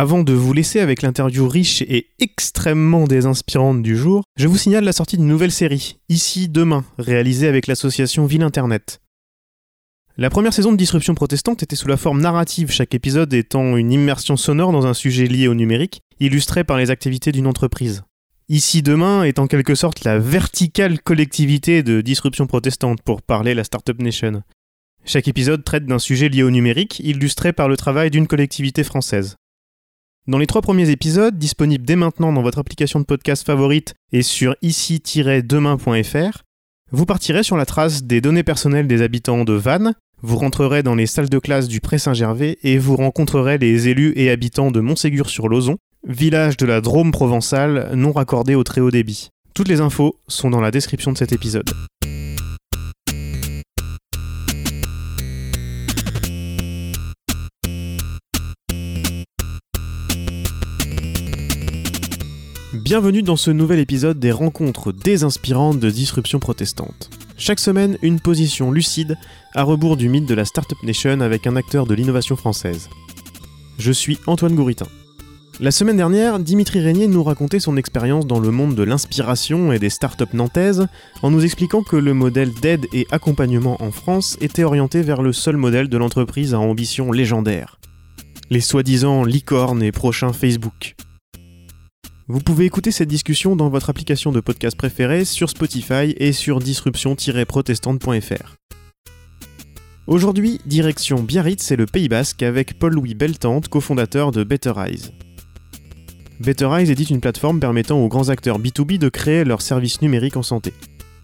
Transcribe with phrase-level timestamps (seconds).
[0.00, 4.84] Avant de vous laisser avec l'interview riche et extrêmement désinspirante du jour, je vous signale
[4.84, 9.00] la sortie d'une nouvelle série, Ici Demain, réalisée avec l'association Ville Internet.
[10.16, 13.90] La première saison de Disruption protestante était sous la forme narrative, chaque épisode étant une
[13.90, 18.04] immersion sonore dans un sujet lié au numérique, illustré par les activités d'une entreprise.
[18.48, 23.64] Ici Demain est en quelque sorte la verticale collectivité de Disruption protestante pour parler la
[23.64, 24.44] Startup Nation.
[25.04, 29.34] Chaque épisode traite d'un sujet lié au numérique, illustré par le travail d'une collectivité française.
[30.28, 34.20] Dans les trois premiers épisodes, disponibles dès maintenant dans votre application de podcast favorite et
[34.20, 36.42] sur ici-demain.fr,
[36.92, 40.94] vous partirez sur la trace des données personnelles des habitants de Vannes, vous rentrerez dans
[40.94, 45.78] les salles de classe du Pré-Saint-Gervais et vous rencontrerez les élus et habitants de Montségur-sur-Lozon,
[46.06, 49.30] village de la Drôme provençale non raccordé au très haut débit.
[49.54, 51.70] Toutes les infos sont dans la description de cet épisode.
[62.88, 67.10] Bienvenue dans ce nouvel épisode des rencontres désinspirantes de disruption protestante.
[67.36, 69.18] Chaque semaine, une position lucide
[69.54, 72.88] à rebours du mythe de la Startup Nation avec un acteur de l'innovation française.
[73.78, 74.86] Je suis Antoine Gouritin.
[75.60, 79.78] La semaine dernière, Dimitri Régnier nous racontait son expérience dans le monde de l'inspiration et
[79.78, 80.86] des startups nantaises
[81.20, 85.34] en nous expliquant que le modèle d'aide et accompagnement en France était orienté vers le
[85.34, 87.78] seul modèle de l'entreprise à ambition légendaire.
[88.48, 90.96] Les soi-disant licornes et prochains Facebook.
[92.30, 96.58] Vous pouvez écouter cette discussion dans votre application de podcast préférée sur Spotify et sur
[96.58, 98.56] disruption-protestante.fr.
[100.06, 105.10] Aujourd'hui, direction Biarritz et le Pays Basque avec Paul-Louis Beltante, cofondateur de Better Eyes.
[106.38, 110.36] Better Eyes édite une plateforme permettant aux grands acteurs B2B de créer leurs services numériques
[110.36, 110.74] en santé.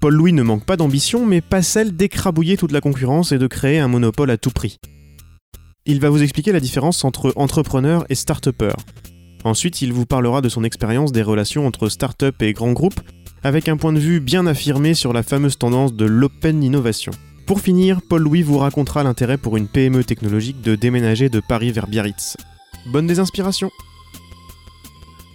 [0.00, 3.46] Paul Louis ne manque pas d'ambition, mais pas celle d'écrabouiller toute la concurrence et de
[3.46, 4.78] créer un monopole à tout prix.
[5.84, 8.72] Il va vous expliquer la différence entre entrepreneur et start-upper.
[9.44, 13.00] Ensuite, il vous parlera de son expérience des relations entre start-up et grands groupes,
[13.42, 17.12] avec un point de vue bien affirmé sur la fameuse tendance de l'open innovation.
[17.46, 21.72] Pour finir, Paul Louis vous racontera l'intérêt pour une PME technologique de déménager de Paris
[21.72, 22.38] vers Biarritz.
[22.86, 23.70] Bonne désinspiration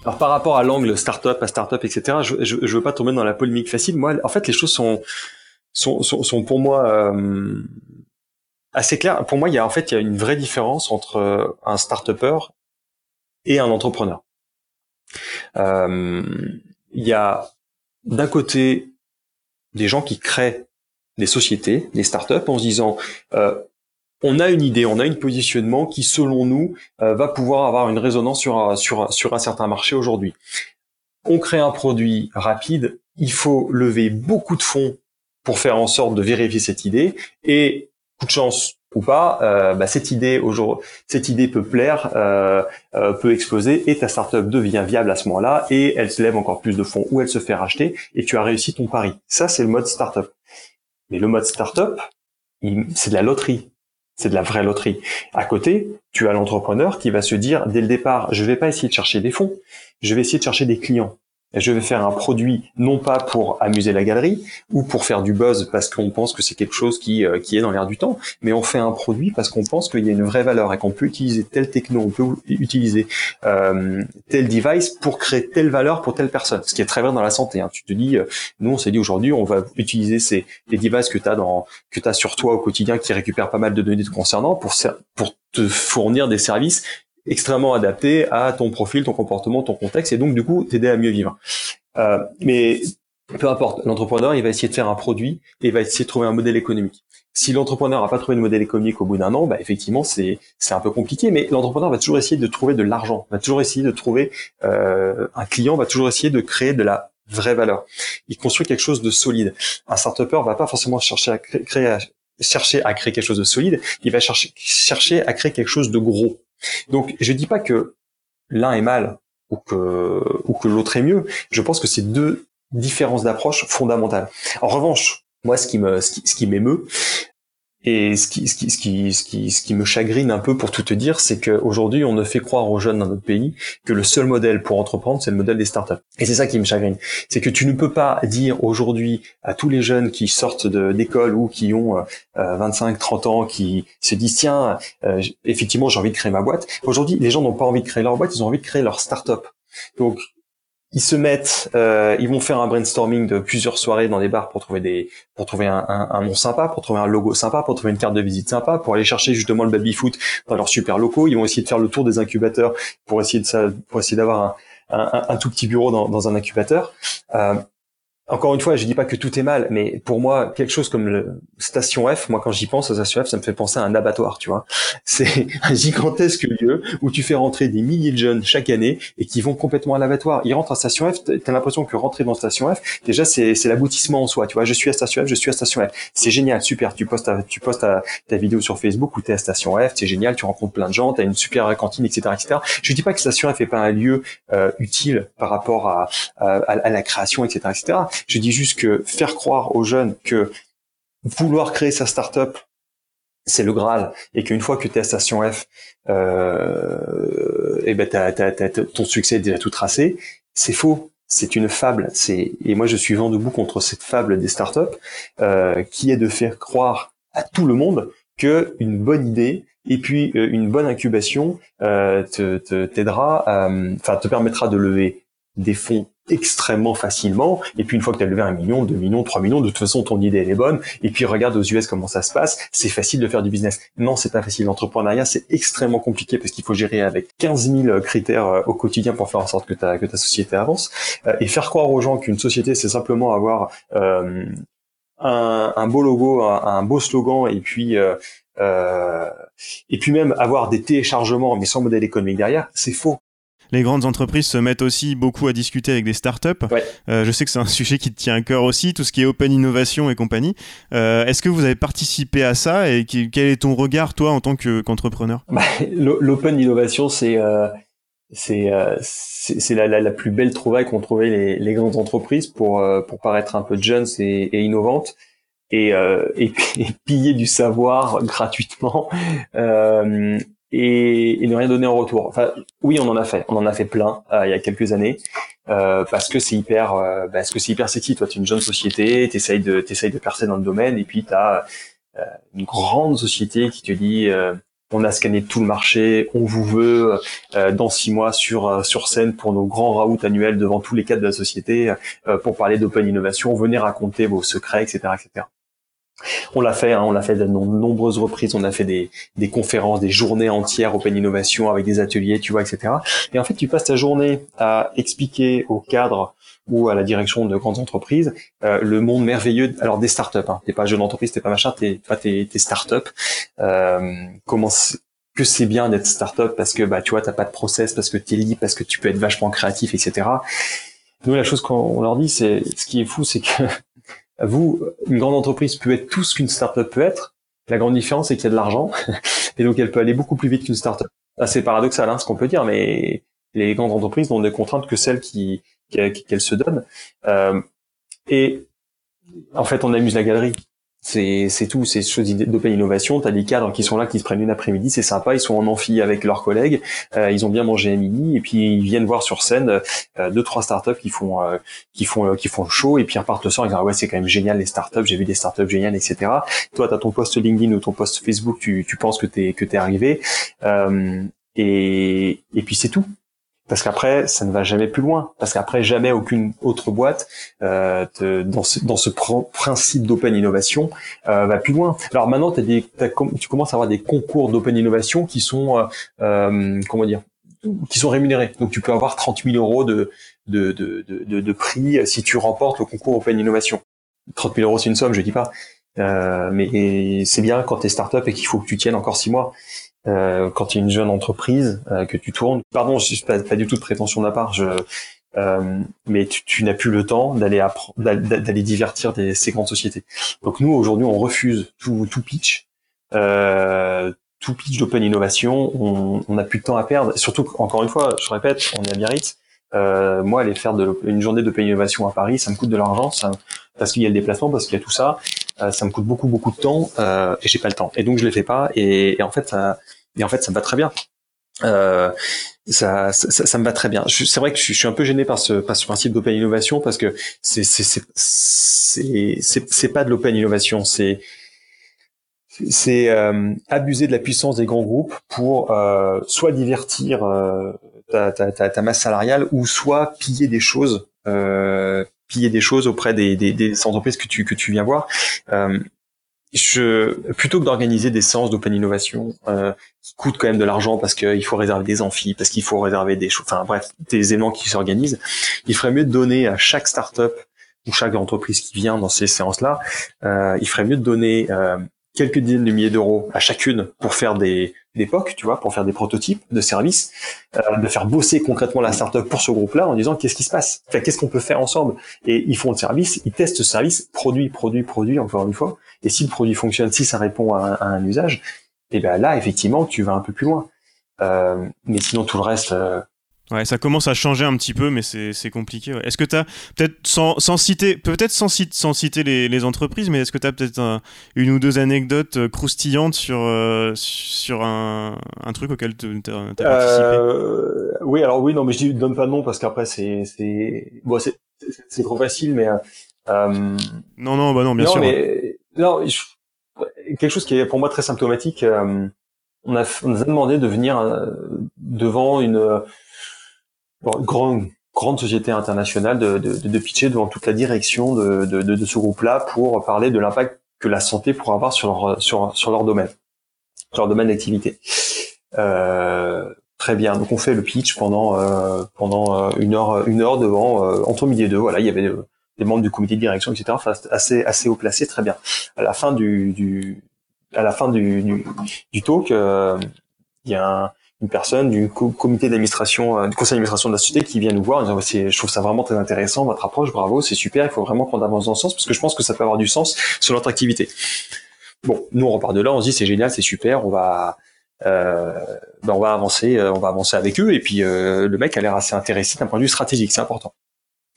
[0.05, 3.25] alors par rapport à l'angle startup à startup, etc., je, je, veux pas tomber dans
[3.25, 3.97] la polémique facile.
[3.97, 5.01] Moi, en fait, les choses sont,
[6.47, 7.61] pour moi euh,
[8.71, 9.25] assez claires.
[9.25, 11.47] Pour moi, il y a en fait il y a une vraie différence entre euh,
[11.65, 12.37] un start-upper
[13.45, 14.23] et un entrepreneur.
[15.57, 16.23] Euh,
[16.91, 17.49] il y a
[18.03, 18.89] d'un côté
[19.73, 20.65] des gens qui créent
[21.17, 22.97] des sociétés, des startups, en se disant
[23.33, 23.59] euh,
[24.23, 27.89] on a une idée, on a un positionnement qui, selon nous, euh, va pouvoir avoir
[27.89, 30.33] une résonance sur, sur, sur un certain marché aujourd'hui.
[31.25, 34.97] On crée un produit rapide, il faut lever beaucoup de fonds
[35.43, 39.73] pour faire en sorte de vérifier cette idée, et coup de chance ou pas, euh,
[39.73, 42.63] bah, cette idée aujourd'hui, cette idée peut plaire, euh,
[42.95, 46.35] euh, peut exploser, et ta startup devient viable à ce moment-là, et elle se lève
[46.35, 49.13] encore plus de fonds, ou elle se fait racheter, et tu as réussi ton pari.
[49.27, 50.31] Ça, c'est le mode startup.
[51.09, 51.99] Mais le mode startup,
[52.95, 53.69] c'est de la loterie
[54.19, 54.99] c'est de la vraie loterie.
[55.33, 58.67] À côté, tu as l'entrepreneur qui va se dire dès le départ, je vais pas
[58.67, 59.53] essayer de chercher des fonds,
[60.01, 61.17] je vais essayer de chercher des clients
[61.53, 65.33] je vais faire un produit non pas pour amuser la galerie ou pour faire du
[65.33, 67.97] buzz parce qu'on pense que c'est quelque chose qui, euh, qui est dans l'air du
[67.97, 70.73] temps, mais on fait un produit parce qu'on pense qu'il y a une vraie valeur
[70.73, 73.07] et qu'on peut utiliser telle techno, on peut utiliser
[73.45, 76.61] euh, tel device pour créer telle valeur pour telle personne.
[76.65, 77.61] Ce qui est très vrai dans la santé.
[77.61, 77.69] Hein.
[77.71, 78.25] Tu te dis, euh,
[78.59, 81.65] nous on s'est dit aujourd'hui, on va utiliser ces les devices que tu as dans
[81.89, 84.73] que as sur toi au quotidien qui récupèrent pas mal de données te concernant pour
[85.15, 86.83] pour te fournir des services
[87.29, 90.97] extrêmement adapté à ton profil, ton comportement, ton contexte, et donc du coup t'aider à
[90.97, 91.37] mieux vivre.
[91.97, 92.81] Euh, mais
[93.37, 96.09] peu importe, l'entrepreneur, il va essayer de faire un produit et il va essayer de
[96.09, 97.03] trouver un modèle économique.
[97.33, 100.39] Si l'entrepreneur n'a pas trouvé de modèle économique au bout d'un an, bah effectivement c'est
[100.57, 101.29] c'est un peu compliqué.
[101.31, 104.31] Mais l'entrepreneur va toujours essayer de trouver de l'argent, va toujours essayer de trouver
[104.63, 107.85] euh, un client, va toujours essayer de créer de la vraie valeur.
[108.27, 109.53] Il construit quelque chose de solide.
[109.87, 111.97] Un start-upper va pas forcément chercher à créer,
[112.41, 113.79] chercher à créer quelque chose de solide.
[114.03, 116.41] Il va chercher chercher à créer quelque chose de gros.
[116.89, 117.95] Donc, je dis pas que
[118.49, 119.17] l'un est mal
[119.49, 121.25] ou que, ou que l'autre est mieux.
[121.51, 124.29] Je pense que c'est deux différences d'approche fondamentales.
[124.61, 126.85] En revanche, moi, ce qui me, ce qui m'émeut,
[127.85, 130.57] et ce qui, ce qui, ce qui, ce qui, ce qui me chagrine un peu
[130.57, 133.55] pour tout te dire, c'est qu'aujourd'hui, on ne fait croire aux jeunes dans notre pays
[133.85, 135.93] que le seul modèle pour entreprendre, c'est le modèle des startups.
[136.17, 136.97] Et c'est ça qui me chagrine.
[137.29, 141.35] C'est que tu ne peux pas dire aujourd'hui à tous les jeunes qui sortent d'école
[141.35, 142.03] ou qui ont
[142.35, 146.41] 25, euh, 30 ans, qui se disent, tiens, euh, effectivement, j'ai envie de créer ma
[146.41, 146.67] boîte.
[146.83, 148.81] Aujourd'hui, les gens n'ont pas envie de créer leur boîte, ils ont envie de créer
[148.81, 149.47] leur startup.
[149.97, 150.19] Donc,
[150.91, 154.49] ils se mettent, euh, ils vont faire un brainstorming de plusieurs soirées dans des bars
[154.49, 157.75] pour trouver des, pour trouver un, un, nom sympa, pour trouver un logo sympa, pour
[157.75, 160.69] trouver une carte de visite sympa, pour aller chercher justement le baby foot dans leurs
[160.69, 161.27] super locaux.
[161.27, 162.73] Ils vont essayer de faire le tour des incubateurs
[163.05, 164.57] pour essayer de ça, pour essayer d'avoir
[164.89, 166.93] un, un, un, tout petit bureau dans, dans un incubateur.
[167.35, 167.53] Euh,
[168.29, 170.89] encore une fois, je dis pas que tout est mal, mais pour moi, quelque chose
[170.89, 173.83] comme le Station F, moi quand j'y pense, Station F, ça me fait penser à
[173.83, 174.65] un abattoir, tu vois.
[175.05, 179.25] C'est un gigantesque lieu où tu fais rentrer des milliers de jeunes chaque année et
[179.25, 180.41] qui vont complètement à l'abattoir.
[180.45, 184.23] Ils rentrent à Station F, t'as l'impression que rentrer dans Station F, déjà c'est l'aboutissement
[184.23, 184.65] en soi, tu vois.
[184.65, 186.11] Je suis à Station F, je suis à Station F.
[186.13, 186.93] C'est génial, super.
[186.93, 190.07] Tu postes ta, tu postes ta, vidéo sur Facebook où t'es à Station F, c'est
[190.07, 192.59] génial, tu rencontres plein de gens, t'as une super cantine, etc., etc.
[192.83, 194.23] Je dis pas que Station F est pas un lieu
[194.53, 197.99] euh, utile par rapport à, à, à la création, etc., etc.
[198.27, 200.51] Je dis juste que faire croire aux jeunes que
[201.23, 202.57] vouloir créer sa startup,
[203.45, 205.65] c'est le Graal, et qu'une fois que tu es à Station F,
[206.09, 208.07] euh, et eh ben
[208.93, 210.17] ton succès est déjà tout tracé,
[210.53, 211.11] c'est faux.
[211.31, 212.11] C'est une fable.
[212.29, 214.97] Et moi je suis vent debout contre cette fable des startups
[215.39, 219.99] euh, qui est de faire croire à tout le monde que une bonne idée et
[219.99, 223.43] puis euh, une bonne incubation euh, te t'aidera,
[223.95, 225.23] enfin te permettra de lever
[225.55, 227.61] des fonds extrêmement facilement.
[227.77, 229.67] Et puis une fois que tu as levé un million, deux millions, trois millions, de
[229.67, 230.79] toute façon ton idée elle est bonne.
[231.03, 232.69] Et puis regarde aux US comment ça se passe.
[232.71, 233.79] C'est facile de faire du business.
[233.97, 234.65] Non, c'est pas facile.
[234.65, 239.13] L'entrepreneuriat c'est extrêmement compliqué parce qu'il faut gérer avec 15 000 critères euh, au quotidien
[239.13, 240.91] pour faire en sorte que ta que ta société avance.
[241.27, 244.45] Euh, et faire croire aux gens qu'une société c'est simplement avoir euh,
[245.19, 247.97] un, un, beau logo, un, beau slogan et puis
[248.59, 249.29] euh,
[249.89, 253.19] et puis même avoir des téléchargements mais sans modèle économique derrière, c'est faux
[253.71, 256.65] les grandes entreprises se mettent aussi beaucoup à discuter avec des startups.
[257.07, 259.11] Euh, je sais que c'est un sujet qui te tient à cœur aussi, tout ce
[259.11, 260.55] qui est open innovation et compagnie.
[260.93, 264.41] Euh, est-ce que vous avez participé à ça et quel est ton regard, toi, en
[264.41, 265.45] tant qu'entrepreneur?
[265.47, 267.67] Bah, L'open innovation, c'est euh,
[268.31, 268.69] c'est
[269.71, 273.63] la, la, plus belle trouvaille qu'ont trouvé les, les, grandes entreprises pour pour paraître un
[273.63, 275.15] peu jeunes et, et innovantes
[275.71, 275.89] et,
[276.35, 279.09] et, et, piller du savoir gratuitement
[280.71, 282.27] et, et, ne rien donner en retour.
[282.27, 282.51] Enfin,
[282.83, 284.93] oui, on en a fait, on en a fait plein euh, il y a quelques
[284.93, 285.17] années,
[285.69, 288.15] euh, parce que c'est hyper, euh, parce que c'est hyper sexy.
[288.15, 291.03] Toi, tu es une jeune société, t'essayes de, t'essayes de percer dans le domaine, et
[291.03, 291.65] puis t'as
[292.17, 292.23] euh,
[292.55, 294.53] une grande société qui te dit, euh,
[294.91, 297.19] on a scanné tout le marché, on vous veut
[297.73, 301.21] dans six mois sur sur scène pour nos grands raouts annuels devant tous les cadres
[301.21, 301.93] de la société
[302.41, 303.53] pour parler d'open innovation.
[303.53, 305.45] Venez raconter vos secrets, etc., etc.
[306.55, 309.49] On l'a fait, hein, on l'a fait de nombreuses reprises, on a fait des, des,
[309.49, 312.93] conférences, des journées entières Open Innovation avec des ateliers, tu vois, etc.
[313.33, 316.33] Et en fait, tu passes ta journée à expliquer au cadre
[316.69, 318.33] ou à la direction de grandes entreprises
[318.63, 321.73] euh, le monde merveilleux, alors des startups, hein, t'es pas jeune entreprise, t'es pas machin,
[321.77, 323.09] t'es pas t'es, t'es startup,
[323.59, 324.13] euh,
[324.45, 324.69] comment
[325.35, 328.09] que c'est bien d'être startup parce que bah tu vois t'as pas de process, parce
[328.09, 330.27] que t'es libre, parce que tu peux être vachement créatif, etc.
[331.25, 333.63] Nous la chose qu'on leur dit, c'est ce qui est fou, c'est que
[334.41, 337.35] vous, une grande entreprise peut être tout ce qu'une startup peut être.
[337.67, 338.91] La grande différence, c'est qu'il y a de l'argent,
[339.57, 341.07] et donc elle peut aller beaucoup plus vite qu'une startup.
[341.45, 344.95] C'est paradoxal, hein, ce qu'on peut dire, mais les grandes entreprises n'ont des contraintes que
[344.95, 346.83] celles qu'elles se donnent.
[347.27, 347.61] Euh,
[348.27, 348.67] et
[349.53, 350.53] en fait, on amuse la galerie.
[351.01, 353.21] C'est, tout, c'est choses d'open innovation.
[353.21, 355.33] T'as des cadres qui sont là, qui se prennent une après-midi, c'est sympa.
[355.33, 356.81] Ils sont en amphi avec leurs collègues,
[357.15, 359.81] euh, ils ont bien mangé à midi, et puis ils viennent voir sur scène
[360.19, 361.57] euh, deux trois startups qui font euh,
[361.93, 363.65] qui font euh, qui font chaud, et puis ils repartent le soir.
[363.65, 365.95] Ils disent ah ouais c'est quand même génial les startups, j'ai vu des startups géniales,
[365.95, 366.17] etc.
[366.75, 369.63] Toi t'as ton post LinkedIn ou ton post Facebook, tu, tu penses que t'es que
[369.65, 370.21] t'es arrivé,
[371.55, 373.05] et et puis c'est tout
[373.69, 375.31] parce qu'après ça ne va jamais plus loin.
[375.39, 377.27] Parce qu'après jamais aucune autre boîte
[377.61, 378.05] euh,
[378.43, 379.09] dans ce, dans ce
[379.53, 380.89] principe d'open innovation
[381.27, 381.95] euh, va plus loin.
[382.11, 382.85] Alors maintenant as des,
[383.39, 385.83] tu commences à avoir des concours d'open innovation qui sont euh,
[386.21, 387.21] euh, comment dire
[387.89, 388.51] qui sont rémunérés.
[388.59, 390.11] Donc tu peux avoir 30 000 euros de
[390.47, 393.81] de, de, de, de prix si tu remportes le concours open innovation.
[394.35, 395.51] 30 000 euros c'est une somme je dis pas.
[395.97, 399.17] Euh, mais c'est bien quand tu es startup et qu'il faut que tu tiennes encore
[399.17, 399.53] six mois
[400.07, 402.61] euh, quand tu es une jeune entreprise euh, que tu tournes.
[402.71, 404.53] Pardon, je pas, pas du tout de prétention de ma part.
[404.53, 404.65] Je,
[405.37, 407.65] euh, mais tu, tu n'as plus le temps d'aller
[407.97, 410.03] d'aller divertir des, ces grandes sociétés.
[410.41, 412.67] Donc nous aujourd'hui on refuse tout, tout pitch,
[413.13, 415.71] euh, tout pitch d'open innovation.
[415.75, 417.17] On n'a plus de temps à perdre.
[417.17, 419.37] Surtout encore une fois, je répète, on est à Biarritz.
[419.75, 422.77] Euh, moi, aller faire de une journée d'open innovation à Paris, ça me coûte de
[422.77, 423.11] l'argent,
[423.77, 425.19] parce qu'il y a le déplacement, parce qu'il y a tout ça.
[425.61, 427.91] Euh, ça me coûte beaucoup beaucoup de temps euh, et j'ai pas le temps.
[427.95, 428.69] Et donc je les fais pas.
[428.75, 429.79] Et, et, en fait ça,
[430.17, 430.91] et en fait ça me va très bien.
[431.63, 432.11] Euh,
[432.67, 434.05] ça, ça, ça, me va très bien.
[434.07, 436.79] C'est vrai que je, suis un peu gêné par ce, par ce principe d'open innovation
[436.79, 438.03] parce que c'est c'est
[439.89, 440.85] pas de l'open innovation.
[440.85, 441.19] C'est
[442.69, 447.71] c'est euh, abuser de la puissance des grands groupes pour euh, soit divertir euh,
[448.11, 451.07] ta, ta, ta, masse salariale ou soit piller des choses,
[452.29, 455.07] piller des choses auprès des, des, des, entreprises que tu que tu viens voir.
[456.53, 459.35] je plutôt que d'organiser des séances d'open innovation
[460.01, 462.79] qui coûtent quand même de l'argent parce qu'il faut réserver des amphis, parce qu'il faut
[462.79, 465.19] réserver des choses, enfin bref, des événements qui s'organisent,
[465.67, 467.33] il ferait mieux de donner à chaque startup
[467.87, 469.79] ou chaque entreprise qui vient dans ces séances-là,
[470.23, 471.77] euh, il ferait mieux de donner euh,
[472.19, 475.73] quelques dizaines de milliers d'euros à chacune pour faire des, des POC, tu vois, pour
[475.73, 477.13] faire des prototypes de services,
[477.55, 480.49] euh, de faire bosser concrètement la startup pour ce groupe-là en disant qu'est-ce qui se
[480.49, 481.95] passe, enfin, qu'est-ce qu'on peut faire ensemble?
[482.25, 485.77] Et ils font le service, ils testent ce service, produit, produit, produit, encore une fois.
[486.03, 488.41] Et si le produit fonctionne, si ça répond à un, usage,
[488.91, 490.67] et eh ben là, effectivement, tu vas un peu plus loin.
[491.21, 492.99] Euh, mais sinon, tout le reste, euh,
[493.51, 495.93] Ouais, ça commence à changer un petit peu, mais c'est compliqué.
[496.03, 500.11] Est-ce que tu as, peut-être sans, sans, citer, peut-être sans, sans, citer les, les, entreprises,
[500.11, 501.01] mais est-ce que tu as peut-être
[501.35, 506.53] une ou deux anecdotes euh, croustillantes sur, euh, sur un, un, truc auquel tu as,
[506.55, 506.63] participé?
[506.63, 510.23] Euh, Oui, alors oui, non, mais je dis, donne pas de nom parce qu'après, c'est
[511.03, 512.67] bon, c'est trop facile, mais.
[513.29, 513.77] Euh,
[514.17, 515.01] non, non, bah non, bien non, sûr.
[515.01, 516.05] Mais, non,
[517.19, 518.63] quelque chose qui est pour moi très symptomatique.
[519.63, 521.01] on, a, on nous a demandé de venir
[521.77, 522.83] devant une
[524.03, 528.85] grande, grande société internationale de, de, de, pitcher devant toute la direction de, de, de
[528.85, 532.71] ce groupe-là pour parler de l'impact que la santé pourrait avoir sur leur, sur, sur
[532.71, 533.09] leur domaine,
[533.93, 534.79] sur leur domaine d'activité.
[535.57, 537.17] Euh, très bien.
[537.17, 541.03] Donc on fait le pitch pendant euh, pendant euh, une heure une heure devant euh,
[541.05, 541.57] entre midi et deux.
[541.57, 542.09] Voilà, il y avait
[542.57, 543.71] des membres du comité de direction, etc.
[543.71, 545.35] Enfin, assez assez haut placé, très bien.
[545.77, 547.03] À la fin du, du
[547.55, 548.45] à la fin du, du,
[548.93, 550.91] du talk, il y a un,
[551.21, 554.63] une personne du comité d'administration, euh, du conseil d'administration de la société qui vient nous
[554.63, 558.05] voir je trouve ça vraiment très intéressant votre approche, bravo, c'est super, il faut vraiment
[558.05, 559.97] qu'on avance dans ce sens parce que je pense que ça peut avoir du sens
[560.21, 560.87] sur notre activité.
[561.83, 564.37] Bon, nous on repart de là, on se dit c'est génial, c'est super, on va
[564.85, 565.33] euh,
[565.83, 568.61] ben on va avancer, euh, on va avancer avec eux et puis le mec a
[568.61, 570.53] l'air assez intéressé d'un point de vue stratégique, c'est important.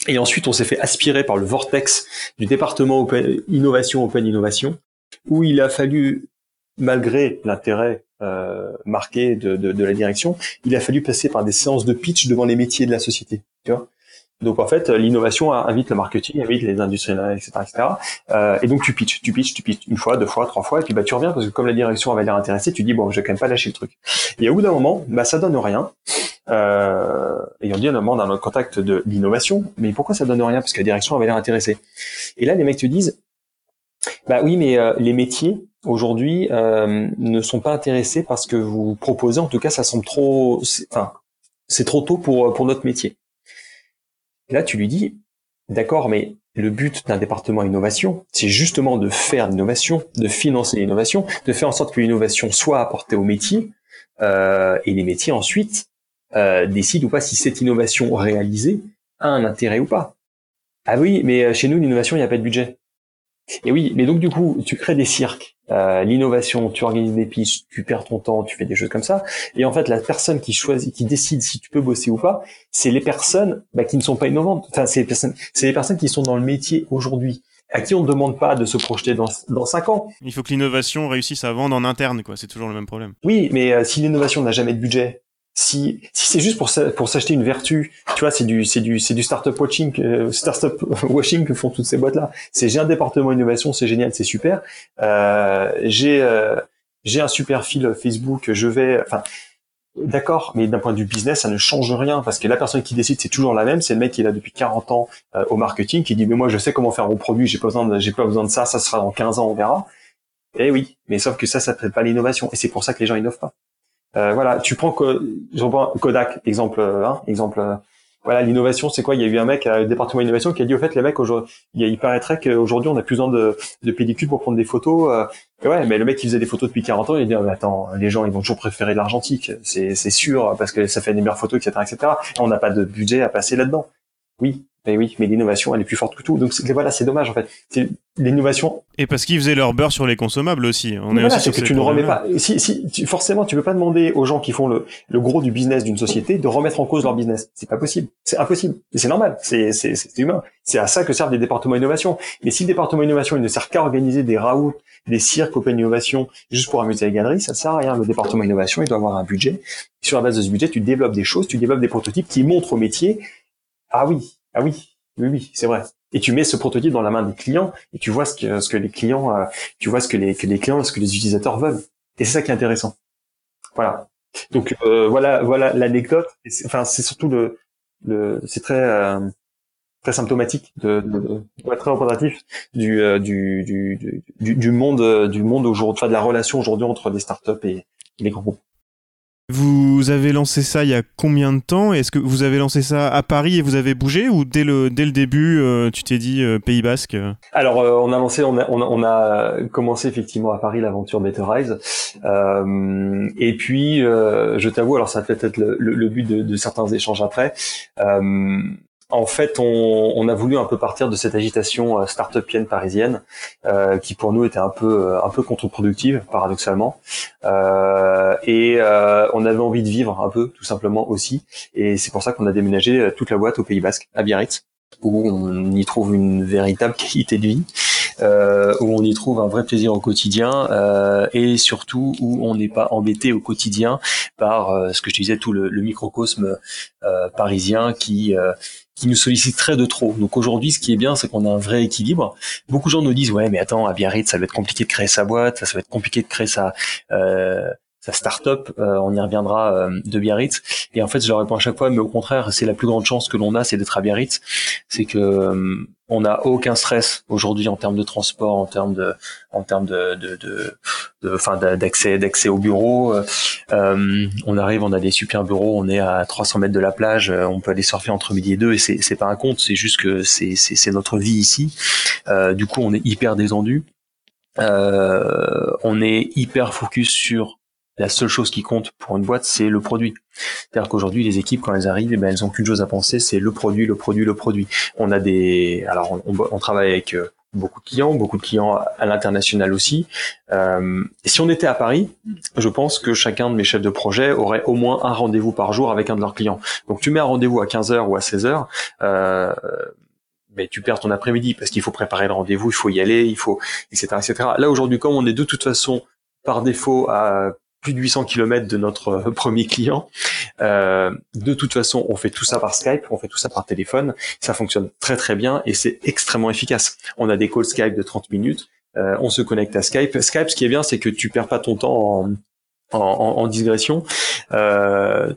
[0.09, 2.07] Et ensuite on s'est fait aspirer par le vortex
[2.39, 3.07] du département
[3.47, 4.79] innovation open innovation
[5.29, 6.29] où il a fallu
[6.83, 11.53] malgré l'intérêt euh, marqué de, de, de, la direction, il a fallu passer par des
[11.53, 13.41] séances de pitch devant les métiers de la société.
[13.65, 13.89] Tu vois
[14.43, 17.85] donc en fait, l'innovation invite le marketing, invite les industriels, etc., etc.
[18.31, 20.81] Euh, et donc tu pitches, tu pitches, tu pitches une fois, deux fois, trois fois,
[20.81, 22.93] et puis bah tu reviens parce que comme la direction avait l'air intéressée, tu dis
[22.93, 23.93] bon, je vais quand même pas lâcher le truc.
[24.41, 25.93] Et au bout d'un moment, bah ça donne rien.
[26.49, 30.25] Euh, et on dit à un moment dans notre contact de l'innovation, mais pourquoi ça
[30.25, 30.61] donne rien?
[30.61, 31.79] Parce que la direction avait l'air intéressée.
[32.37, 33.21] Et là, les mecs te disent,
[34.27, 38.95] bah oui, mais euh, les métiers aujourd'hui euh, ne sont pas intéressés parce que vous
[38.97, 39.41] proposez.
[39.41, 41.13] En tout cas, ça semble trop, enfin,
[41.69, 43.17] c'est trop tôt pour pour notre métier.
[44.51, 45.17] Là, tu lui dis,
[45.69, 51.27] d'accord, mais le but d'un département innovation, c'est justement de faire l'innovation, de financer l'innovation,
[51.47, 53.71] de faire en sorte que l'innovation soit apportée au métier,
[54.21, 55.87] euh, et les métiers ensuite
[56.37, 58.81] euh, décident ou pas si cette innovation réalisée
[59.19, 60.15] a un intérêt ou pas.
[60.87, 62.79] Ah oui, mais euh, chez nous, l'innovation, il n'y a pas de budget.
[63.65, 67.27] Et oui, mais donc du coup, tu crées des cirques, euh, l'innovation, tu organises des
[67.27, 69.25] pistes, tu perds ton temps, tu fais des choses comme ça.
[69.57, 72.43] Et en fait, la personne qui choisit, qui décide si tu peux bosser ou pas,
[72.71, 74.67] c'est les personnes bah, qui ne sont pas innovantes.
[74.71, 77.95] Enfin, c'est les personnes, c'est les personnes qui sont dans le métier aujourd'hui à qui
[77.95, 80.09] on ne demande pas de se projeter dans, dans 5 ans.
[80.21, 82.37] Il faut que l'innovation réussisse à vendre en interne, quoi.
[82.37, 83.15] C'est toujours le même problème.
[83.25, 85.22] Oui, mais euh, si l'innovation n'a jamais de budget,
[85.55, 89.15] si, si c'est juste pour, s'acheter une vertu, tu vois, c'est du, c'est du, c'est
[89.15, 92.31] du startup watching, euh, startup washing que font toutes ces boîtes-là.
[92.53, 94.63] C'est j'ai un département innovation, c'est génial, c'est super.
[95.03, 96.57] Euh, j'ai, euh,
[97.05, 99.23] j'ai un super fil Facebook, je vais, enfin,
[99.97, 102.83] d'accord, mais d'un point de vue business, ça ne change rien parce que la personne
[102.83, 103.83] qui décide, c'est toujours la même.
[103.83, 106.35] C'est le mec qui est là depuis 40 ans euh, au marketing, qui dit, mais
[106.35, 108.65] moi, je sais comment faire mon produit, j'ai pas besoin j'ai pas besoin de ça,
[108.65, 109.87] ça sera dans 15 ans, on verra.
[110.59, 112.51] Eh oui, mais sauf que ça, ça ne pas l'innovation.
[112.53, 113.55] Et c'est pour ça que les gens innovent pas.
[114.17, 117.61] Euh, voilà, tu prends Kodak, exemple, hein, exemple.
[117.61, 117.75] Euh,
[118.25, 119.17] voilà, l'innovation, c'est quoi?
[119.17, 121.03] Il y a eu un mec à département d'innovation qui a dit au fait, les
[121.03, 124.65] mecs, aujourd'hui, il paraîtrait qu'aujourd'hui, on a plus besoin de, de pellicules pour prendre des
[124.65, 125.29] photos.
[125.65, 127.43] Euh, ouais, mais le mec qui faisait des photos depuis 40 ans, il dit, ah,
[127.51, 131.21] attends, les gens, ils vont toujours préférer l'argentique, c'est sûr, parce que ça fait des
[131.21, 132.13] meilleures photos, etc., etc.
[132.39, 133.89] On n'a pas de budget à passer là-dedans.
[134.41, 136.39] Oui, mais oui, mais l'innovation, elle est plus forte que tout.
[136.39, 137.49] Donc voilà, c'est dommage en fait.
[137.69, 138.83] C'est l'innovation.
[138.99, 140.97] Et parce qu'ils faisaient leur beurre sur les consommables aussi.
[141.01, 142.25] On est voilà, c'est que tu ne remets pas.
[142.37, 145.41] Si, si, tu, forcément, tu peux pas demander aux gens qui font le, le gros
[145.41, 147.51] du business d'une société de remettre en cause leur business.
[147.55, 148.09] C'est pas possible.
[148.25, 148.75] C'est impossible.
[148.93, 149.37] Et c'est normal.
[149.41, 150.43] C'est, c'est, c'est humain.
[150.65, 152.19] C'est à ça que servent les départements innovation.
[152.43, 154.75] Mais si le département innovation, il ne sert qu'à organiser des raouts,
[155.07, 157.97] des cirques open innovation, juste pour amuser les galeries, ça sert à rien.
[157.97, 159.61] Le département innovation, il doit avoir un budget.
[160.01, 162.43] Sur la base de ce budget, tu développes des choses, tu développes des prototypes qui
[162.43, 163.21] montrent au métier,
[163.91, 165.83] ah oui, ah oui, oui, oui, c'est vrai.
[166.13, 168.61] et tu mets ce prototype dans la main des clients et tu vois ce que
[168.61, 169.45] ce que les clients euh,
[169.79, 171.81] tu vois ce que les que les clients ce que les utilisateurs veulent.
[172.19, 172.97] Et c'est ça qui est intéressant.
[173.75, 174.09] Voilà.
[174.51, 176.27] Donc euh, voilà voilà l'anecdote.
[176.67, 177.59] Enfin c'est surtout le
[178.07, 179.21] le c'est très euh,
[180.03, 182.41] très symptomatique de, de, de très représentatif
[182.75, 183.01] du,
[184.41, 187.87] du monde du monde aujourd'hui de la relation aujourd'hui entre les startups et
[188.19, 188.61] les grands groupes
[189.49, 191.93] vous avez lancé ça il y a combien de temps?
[191.93, 194.89] Est-ce que vous avez lancé ça à Paris et vous avez bougé ou dès le,
[194.89, 197.17] dès le début, euh, tu t'es dit euh, Pays Basque?
[197.53, 201.43] Alors, euh, on a lancé, on a, on a, commencé effectivement à Paris l'aventure Better
[203.37, 207.53] et puis, je t'avoue, alors ça peut être le, le, but de, certains échanges après
[209.13, 213.21] en fait, on, on, a voulu un peu partir de cette agitation euh, start-upienne parisienne,
[213.67, 216.97] euh, qui pour nous était un peu euh, un peu contre-productive, paradoxalement.
[217.45, 221.45] Euh, et euh, on avait envie de vivre un peu, tout simplement aussi.
[221.75, 224.23] Et c'est pour ça qu'on a déménagé euh, toute la boîte au Pays Basque, à
[224.23, 224.65] Biarritz,
[225.03, 227.63] où on y trouve une véritable qualité de vie.
[228.21, 232.55] Euh, où on y trouve un vrai plaisir au quotidien euh, et surtout où on
[232.55, 234.01] n'est pas embêté au quotidien
[234.37, 236.59] par ce que je disais tout le, le microcosme
[237.37, 238.37] parisien qui
[238.95, 240.15] qui nous solliciterait de trop.
[240.19, 242.35] Donc aujourd'hui, ce qui est bien, c'est qu'on a un vrai équilibre.
[242.69, 244.89] Beaucoup de gens nous disent ouais, mais attends, à Biarritz, ça va être compliqué de
[244.89, 246.75] créer sa boîte, ça, va être compliqué de créer sa
[247.11, 247.71] euh,
[248.03, 250.61] sa start-up, euh, on y reviendra euh, de Biarritz.
[250.93, 252.89] Et en fait, je leur réponds à chaque fois, mais au contraire, c'est la plus
[252.89, 254.41] grande chance que l'on a, c'est d'être à Biarritz.
[254.89, 259.15] C'est que euh, on n'a aucun stress aujourd'hui en termes de transport, en termes de,
[259.51, 263.15] en termes de, de, d'accès, d'accès au bureau.
[263.73, 266.93] Euh, on arrive, on a des super bureaux, on est à 300 mètres de la
[266.93, 269.59] plage, on peut aller surfer entre midi et deux, et c'est, c'est pas un compte,
[269.59, 271.75] c'est juste que c'est, c'est, notre vie ici.
[272.29, 273.85] Euh, du coup, on est hyper détendu.
[274.59, 277.59] Euh, on est hyper focus sur
[277.99, 280.15] la seule chose qui compte pour une boîte, c'est le produit.
[280.33, 283.21] C'est-à-dire qu'aujourd'hui, les équipes, quand elles arrivent, eh ben, elles ont qu'une chose à penser,
[283.21, 284.67] c'est le produit, le produit, le produit.
[284.97, 289.07] On a des, alors on, travaille avec euh, beaucoup de clients, beaucoup de clients à
[289.07, 290.07] l'international aussi.
[290.53, 292.09] Euh, si on était à Paris,
[292.57, 295.73] je pense que chacun de mes chefs de projet aurait au moins un rendez-vous par
[295.73, 296.61] jour avec un de leurs clients.
[296.89, 298.67] Donc tu mets un rendez-vous à 15h ou à 16h,
[299.03, 299.53] euh,
[300.57, 303.25] mais tu perds ton après-midi parce qu'il faut préparer le rendez-vous, il faut y aller,
[303.25, 304.49] il faut, etc., etc.
[304.57, 306.03] Là aujourd'hui, comme on est de toute façon
[306.45, 310.09] par défaut à plus de 800 km de notre euh, premier client.
[310.63, 313.67] Euh, de toute façon, on fait tout ça par Skype, on fait tout ça par
[313.67, 314.15] téléphone.
[314.41, 316.97] Ça fonctionne très très bien et c'est extrêmement efficace.
[317.19, 318.69] On a des calls Skype de 30 minutes.
[318.97, 320.19] Euh, on se connecte à Skype.
[320.19, 322.25] Skype, ce qui est bien, c'est que tu perds pas ton temps
[322.93, 324.05] en, en, en digression.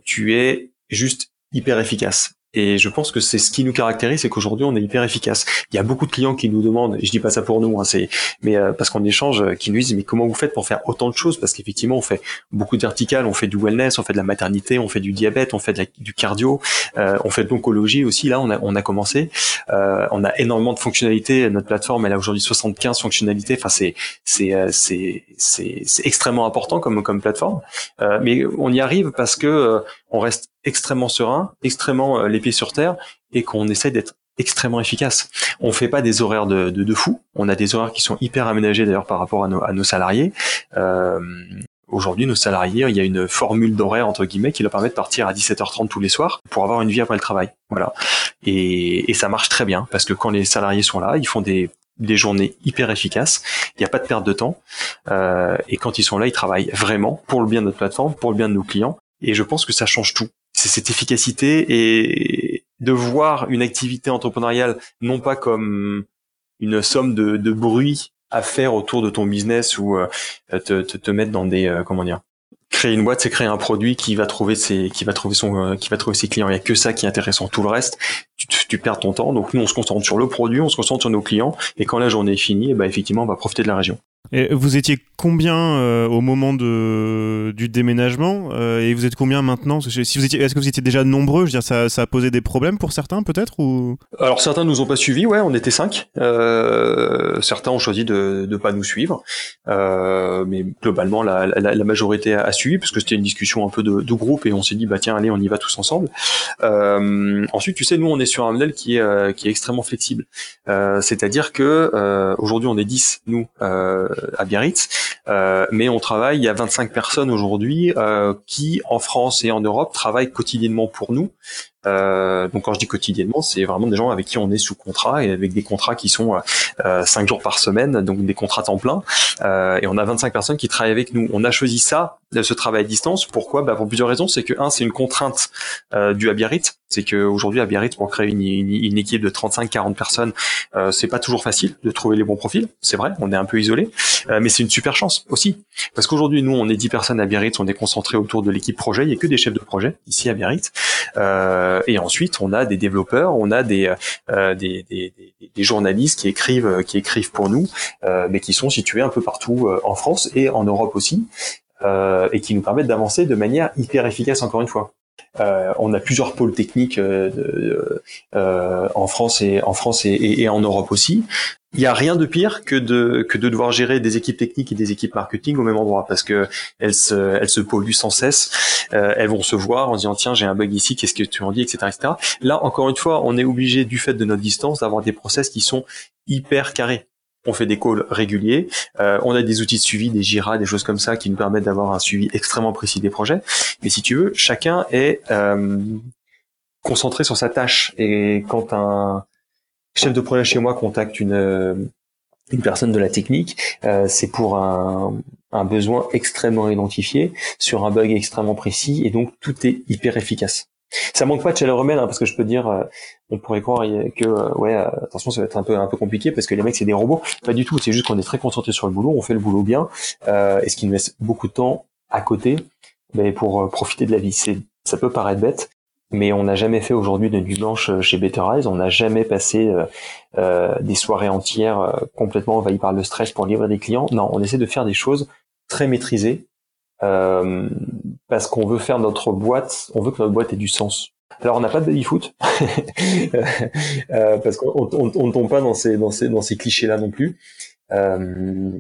[0.04, 2.36] Tu es juste hyper efficace.
[2.56, 5.46] Et je pense que c'est ce qui nous caractérise, c'est qu'aujourd'hui on est hyper efficace.
[5.72, 7.60] Il y a beaucoup de clients qui nous demandent, et je dis pas ça pour
[7.60, 8.10] nous, hein, c'est,
[8.42, 10.80] mais euh, parce qu'on échange, euh, qui nous disent mais comment vous faites pour faire
[10.86, 11.38] autant de choses?
[11.38, 14.24] Parce qu'effectivement on fait beaucoup de verticales, on fait du wellness, on fait de la
[14.24, 16.62] maternité, on fait du diabète, on fait du cardio,
[16.98, 18.30] euh, on fait de l'oncologie aussi.
[18.30, 19.30] Là on a on a commencé,
[19.70, 21.50] euh, on a énormément de fonctionnalités.
[21.50, 23.56] Notre plateforme elle a aujourd'hui 75 fonctionnalités.
[23.58, 27.60] Enfin c'est c'est c'est c'est extrêmement important comme comme plateforme,
[28.22, 29.84] mais on y arrive parce que
[30.16, 32.96] on reste extrêmement serein, extrêmement euh, les pieds sur terre,
[33.34, 35.30] et qu'on essaie d'être extrêmement efficace.
[35.60, 37.22] On fait pas des horaires de, de, de, fou.
[37.36, 39.84] On a des horaires qui sont hyper aménagés d'ailleurs par rapport à nos, à nos
[39.84, 40.34] salariés.
[40.76, 41.20] Euh,
[41.88, 44.94] Aujourd'hui, nos salariés, il y a une formule d'horaire entre guillemets qui leur permet de
[44.94, 47.52] partir à 17h30 tous les soirs pour avoir une vie après le travail.
[47.70, 47.94] Voilà.
[48.44, 51.42] Et, et ça marche très bien parce que quand les salariés sont là, ils font
[51.42, 53.42] des des journées hyper efficaces,
[53.78, 54.60] il n'y a pas de perte de temps,
[55.10, 58.14] euh, et quand ils sont là, ils travaillent vraiment pour le bien de notre plateforme,
[58.14, 60.30] pour le bien de nos clients, et je pense que ça change tout.
[60.54, 66.06] C'est cette efficacité et de voir une activité entrepreneuriale non pas comme
[66.60, 70.08] une somme de, bruit à faire autour de ton business ou euh,
[70.50, 72.22] te, te, te, mettre dans des euh, comment dire
[72.76, 75.56] créer une boîte c'est créer un produit qui va trouver ses qui va trouver son
[75.56, 76.50] euh, qui va trouver ses clients.
[76.50, 77.48] Il y a que ça qui est intéressant.
[77.48, 77.98] Tout le reste
[78.38, 79.32] tu, tu, perds ton temps.
[79.34, 81.56] Donc nous on se concentre sur le produit on se concentre sur nos clients.
[81.78, 83.98] Et quand la journée est finie bah effectivement on va profiter de la région.
[84.32, 89.42] Et vous étiez combien euh, au moment de, du déménagement euh, et vous êtes combien
[89.42, 89.82] maintenant?
[89.82, 91.42] Si vous étiez, Est-ce que vous étiez déjà nombreux?
[91.42, 93.98] Je veux dire, ça, ça a posé des problèmes pour certains peut-être ou?
[94.20, 96.10] Alors certains nous ont pas suivis, ouais, on était cinq.
[96.18, 99.24] Euh, certains ont choisi de ne pas nous suivre,
[100.42, 103.70] euh, mais globalement la, la, la, majorité a, suivi parce que c'était une discussion un
[103.70, 105.78] peu de, de, groupe et on s'est dit bah tiens allez on y va tous
[105.78, 106.10] ensemble.
[106.64, 109.84] Euh, ensuite tu sais nous on est sur un modèle qui est qui est extrêmement
[109.84, 110.26] flexible,
[110.68, 114.90] c'est-à-dire que aujourd'hui on est 10 nous à Biarritz,
[115.28, 119.52] euh, mais on travaille, il y a 25 personnes aujourd'hui euh, qui, en France et
[119.52, 121.32] en Europe, travaillent quotidiennement pour nous
[121.86, 124.76] Euh, donc quand je dis quotidiennement, c'est vraiment des gens avec qui on est sous
[124.76, 126.36] contrat et avec des contrats qui sont
[126.86, 129.04] euh, 5 jours par semaine, donc des contrats temps plein.
[129.42, 131.30] Euh, et on a 25 personnes qui travaillent avec nous.
[131.34, 133.26] On a choisi ça, ce travail à distance.
[133.26, 133.62] Pourquoi?
[133.62, 134.28] Bah Pour plusieurs raisons.
[134.28, 135.50] C'est que, un, c'est une contrainte
[135.94, 136.78] euh, du Biarritz.
[136.90, 140.34] C'est qu'aujourd'hui, à Biarritz, pour créer une, équipe de 35-40 personnes,
[140.76, 142.68] euh, c'est pas toujours facile de trouver les bons profils.
[142.82, 143.90] C'est vrai, on est un peu isolé.
[144.30, 145.64] Euh, mais c'est une super chance aussi.
[145.94, 148.78] Parce qu'aujourd'hui, nous, on est 10 personnes à Biarritz, on est concentré autour de l'équipe
[148.78, 149.04] projet.
[149.04, 150.72] Il n'y a que des chefs de projet ici à Biarritz.
[151.18, 153.94] Euh, et ensuite, on a des développeurs, on a des,
[154.30, 154.84] euh, des,
[155.58, 157.68] journalistes qui écrivent, qui écrivent pour nous,
[158.04, 161.28] euh, mais qui sont situés un peu partout en France et en Europe aussi.
[162.34, 164.94] Et qui nous permettent d'avancer de manière hyper efficace encore une fois.
[165.40, 168.00] Euh, on a plusieurs pôles techniques euh,
[168.36, 171.24] euh, en France et en France et, et, en Europe aussi.
[171.74, 174.72] Il n'y a rien de pire que de que de devoir gérer des équipes techniques
[174.72, 176.48] et des équipes marketing au même endroit parce que
[176.80, 178.88] elles se elles se polluent sans cesse.
[178.94, 181.44] Euh, elles vont se voir en disant tiens j'ai un bug ici qu'est-ce que tu
[181.44, 182.14] en dis etc etc.
[182.40, 185.50] Là encore une fois on est obligé du fait de notre distance d'avoir des process
[185.50, 185.84] qui sont
[186.28, 187.08] hyper carrés
[187.46, 188.68] on fait des calls réguliers,
[189.00, 191.38] euh, on a des outils de suivi, des Jira, des choses comme ça qui nous
[191.38, 193.42] permettent d'avoir un suivi extrêmement précis des projets.
[193.84, 195.80] Mais si tu veux, chacun est euh,
[196.82, 197.94] concentré sur sa tâche.
[197.98, 199.26] Et quand un
[199.96, 201.90] chef de projet chez moi contacte une
[202.52, 205.18] une personne de la technique, euh, c'est pour un,
[205.52, 210.68] un besoin extrêmement identifié sur un bug extrêmement précis et donc tout est hyper efficace.
[211.14, 212.84] Ça manque pas de chaleur humaine, hein, parce que je peux dire, euh,
[213.30, 215.98] on pourrait croire que euh, ouais, euh, attention, ça va être un peu un peu
[215.98, 217.22] compliqué parce que les mecs c'est des robots.
[217.44, 217.78] Pas du tout.
[217.80, 219.88] C'est juste qu'on est très concentré sur le boulot, on fait le boulot bien,
[220.28, 222.58] et ce qui nous laisse beaucoup de temps à côté,
[223.14, 224.32] ben, pour profiter de la vie.
[224.32, 225.70] C'est, ça peut paraître bête,
[226.12, 228.68] mais on n'a jamais fait aujourd'hui de nuit blanche chez Better Eyes.
[228.68, 229.74] On n'a jamais passé
[230.38, 234.08] des soirées entières complètement envahies par le stress pour livrer des clients.
[234.12, 235.28] Non, on essaie de faire des choses
[235.68, 236.46] très maîtrisées
[237.04, 237.70] euh,
[238.28, 241.12] parce qu'on veut faire notre boîte, on veut que notre boîte ait du sens.
[241.42, 242.34] Alors on n'a pas de baby foot
[243.34, 247.12] euh, parce qu'on on, tombe pas dans ces dans ces dans ces clichés là non
[247.12, 247.38] plus.
[247.92, 248.72] Euh,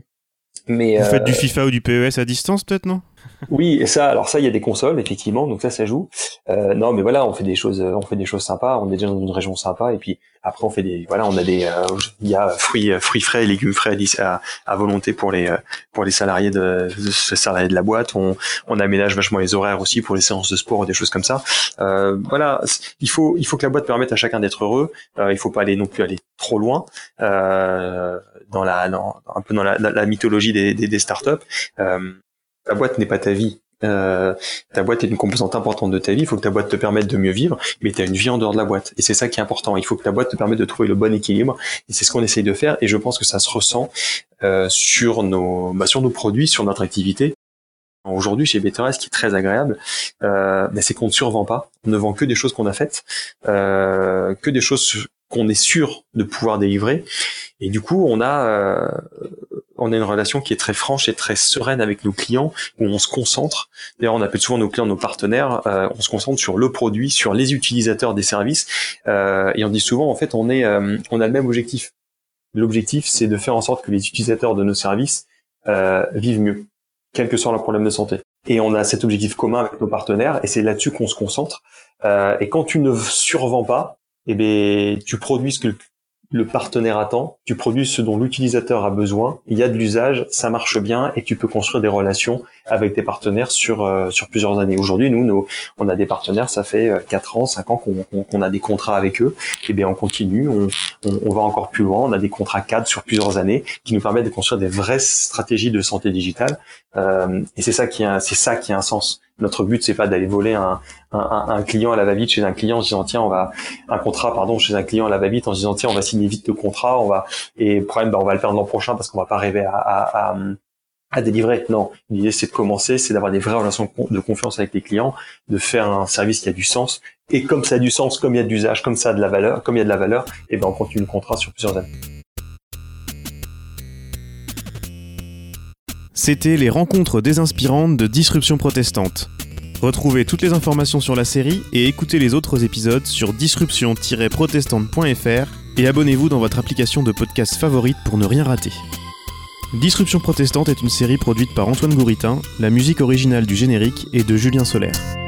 [0.67, 3.01] mais vous faites du FIFA ou du PES à distance peut-être non?
[3.49, 6.09] Oui, et ça, alors ça, il y a des consoles effectivement, donc ça, ça joue.
[6.49, 8.79] Euh, non, mais voilà, on fait des choses, on fait des choses sympas.
[8.79, 11.35] On est déjà dans une région sympa, et puis après, on fait des, voilà, on
[11.37, 11.87] a des, euh,
[12.21, 15.51] il y a fruits, fruits frais légumes frais à, à, volonté pour les,
[15.91, 18.15] pour les salariés de, de, salariés de la boîte.
[18.15, 21.23] On, on aménage vachement les horaires aussi pour les séances de sport, des choses comme
[21.23, 21.43] ça.
[21.79, 22.61] Euh, voilà,
[22.99, 24.91] il faut, il faut que la boîte permette à chacun d'être heureux.
[25.17, 26.85] Euh, il faut pas aller non plus aller trop loin
[27.21, 28.19] euh,
[28.51, 31.43] dans la, dans, un peu dans la, la mythologie des, des, des startups.
[31.79, 32.11] Euh,
[32.65, 33.59] ta boîte n'est pas ta vie.
[33.83, 34.33] Euh,
[34.73, 36.21] ta boîte est une composante importante de ta vie.
[36.21, 38.29] Il faut que ta boîte te permette de mieux vivre, mais tu as une vie
[38.29, 38.93] en dehors de la boîte.
[38.97, 39.77] Et c'est ça qui est important.
[39.77, 41.57] Il faut que ta boîte te permette de trouver le bon équilibre.
[41.89, 42.77] Et c'est ce qu'on essaye de faire.
[42.81, 43.89] Et je pense que ça se ressent
[44.43, 47.35] euh, sur nos, bah, sur nos produits, sur notre activité.
[48.05, 49.79] Aujourd'hui, chez BTRS, ce qui est très agréable,
[50.23, 51.69] euh, bah, c'est qu'on ne survend pas.
[51.85, 53.03] On ne vend que des choses qu'on a faites,
[53.47, 57.03] euh, que des choses qu'on est sûr de pouvoir délivrer.
[57.59, 58.87] Et du coup, on a, euh,
[59.77, 62.85] on a une relation qui est très franche et très sereine avec nos clients, où
[62.85, 63.69] on se concentre.
[63.99, 65.61] D'ailleurs, on appelle souvent nos clients nos partenaires.
[65.67, 68.67] Euh, on se concentre sur le produit, sur les utilisateurs des services,
[69.07, 71.91] euh, et on dit souvent, en fait, on est, euh, on a le même objectif.
[72.53, 75.25] L'objectif, c'est de faire en sorte que les utilisateurs de nos services
[75.67, 76.65] euh, vivent mieux,
[77.13, 78.21] quel que soit leur problème de santé.
[78.47, 81.63] Et on a cet objectif commun avec nos partenaires, et c'est là-dessus qu'on se concentre.
[82.05, 85.75] Euh, et quand tu ne survends pas, eh ben, tu produis ce que
[86.31, 90.25] le partenaire attend, tu produis ce dont l'utilisateur a besoin, il y a de l'usage,
[90.31, 94.27] ça marche bien et tu peux construire des relations avec tes partenaires sur euh, sur
[94.27, 94.77] plusieurs années.
[94.77, 98.41] Aujourd'hui, nous, nous, on a des partenaires, ça fait 4 euh, ans, 5 ans qu'on
[98.41, 99.35] a des contrats avec eux.
[99.63, 100.67] Et eh bien, on continue, on,
[101.05, 102.01] on, va encore plus loin.
[102.01, 104.99] On a des contrats cadres sur plusieurs années qui nous permettent de construire des vraies
[104.99, 106.57] stratégies de santé digitale.
[106.97, 109.21] Euh, et c'est ça qui a, c'est ça qui a un sens.
[109.39, 110.79] Notre but, c'est pas d'aller voler un,
[111.11, 113.51] un, client à la va-vite chez un client en disant tiens, on va
[113.89, 116.27] un contrat, pardon, chez un client à la va-vite en disant tiens, on va signer
[116.27, 117.25] vite le contrat, on va
[117.57, 119.75] et problème, ben, on va le faire l'an prochain parce qu'on va pas arriver à,
[119.75, 120.37] à, à
[121.15, 121.65] à délivrer.
[121.69, 125.15] Non, l'idée c'est de commencer, c'est d'avoir des vraies relations de confiance avec les clients,
[125.47, 127.01] de faire un service qui a du sens.
[127.31, 129.21] Et comme ça a du sens, comme il y a d'usage, comme ça a de
[129.21, 131.07] la valeur, comme il y a de la valeur, et eh ben on continue le
[131.11, 132.14] contrat sur plusieurs années.
[136.25, 139.29] C'était les rencontres désinspirantes de Disruption protestante.
[139.79, 145.87] Retrouvez toutes les informations sur la série et écoutez les autres épisodes sur disruption-protestante.fr et
[145.87, 148.71] abonnez-vous dans votre application de podcast favorite pour ne rien rater.
[149.79, 154.27] Disruption protestante est une série produite par Antoine Gouritin, la musique originale du générique est
[154.27, 155.24] de Julien Solaire.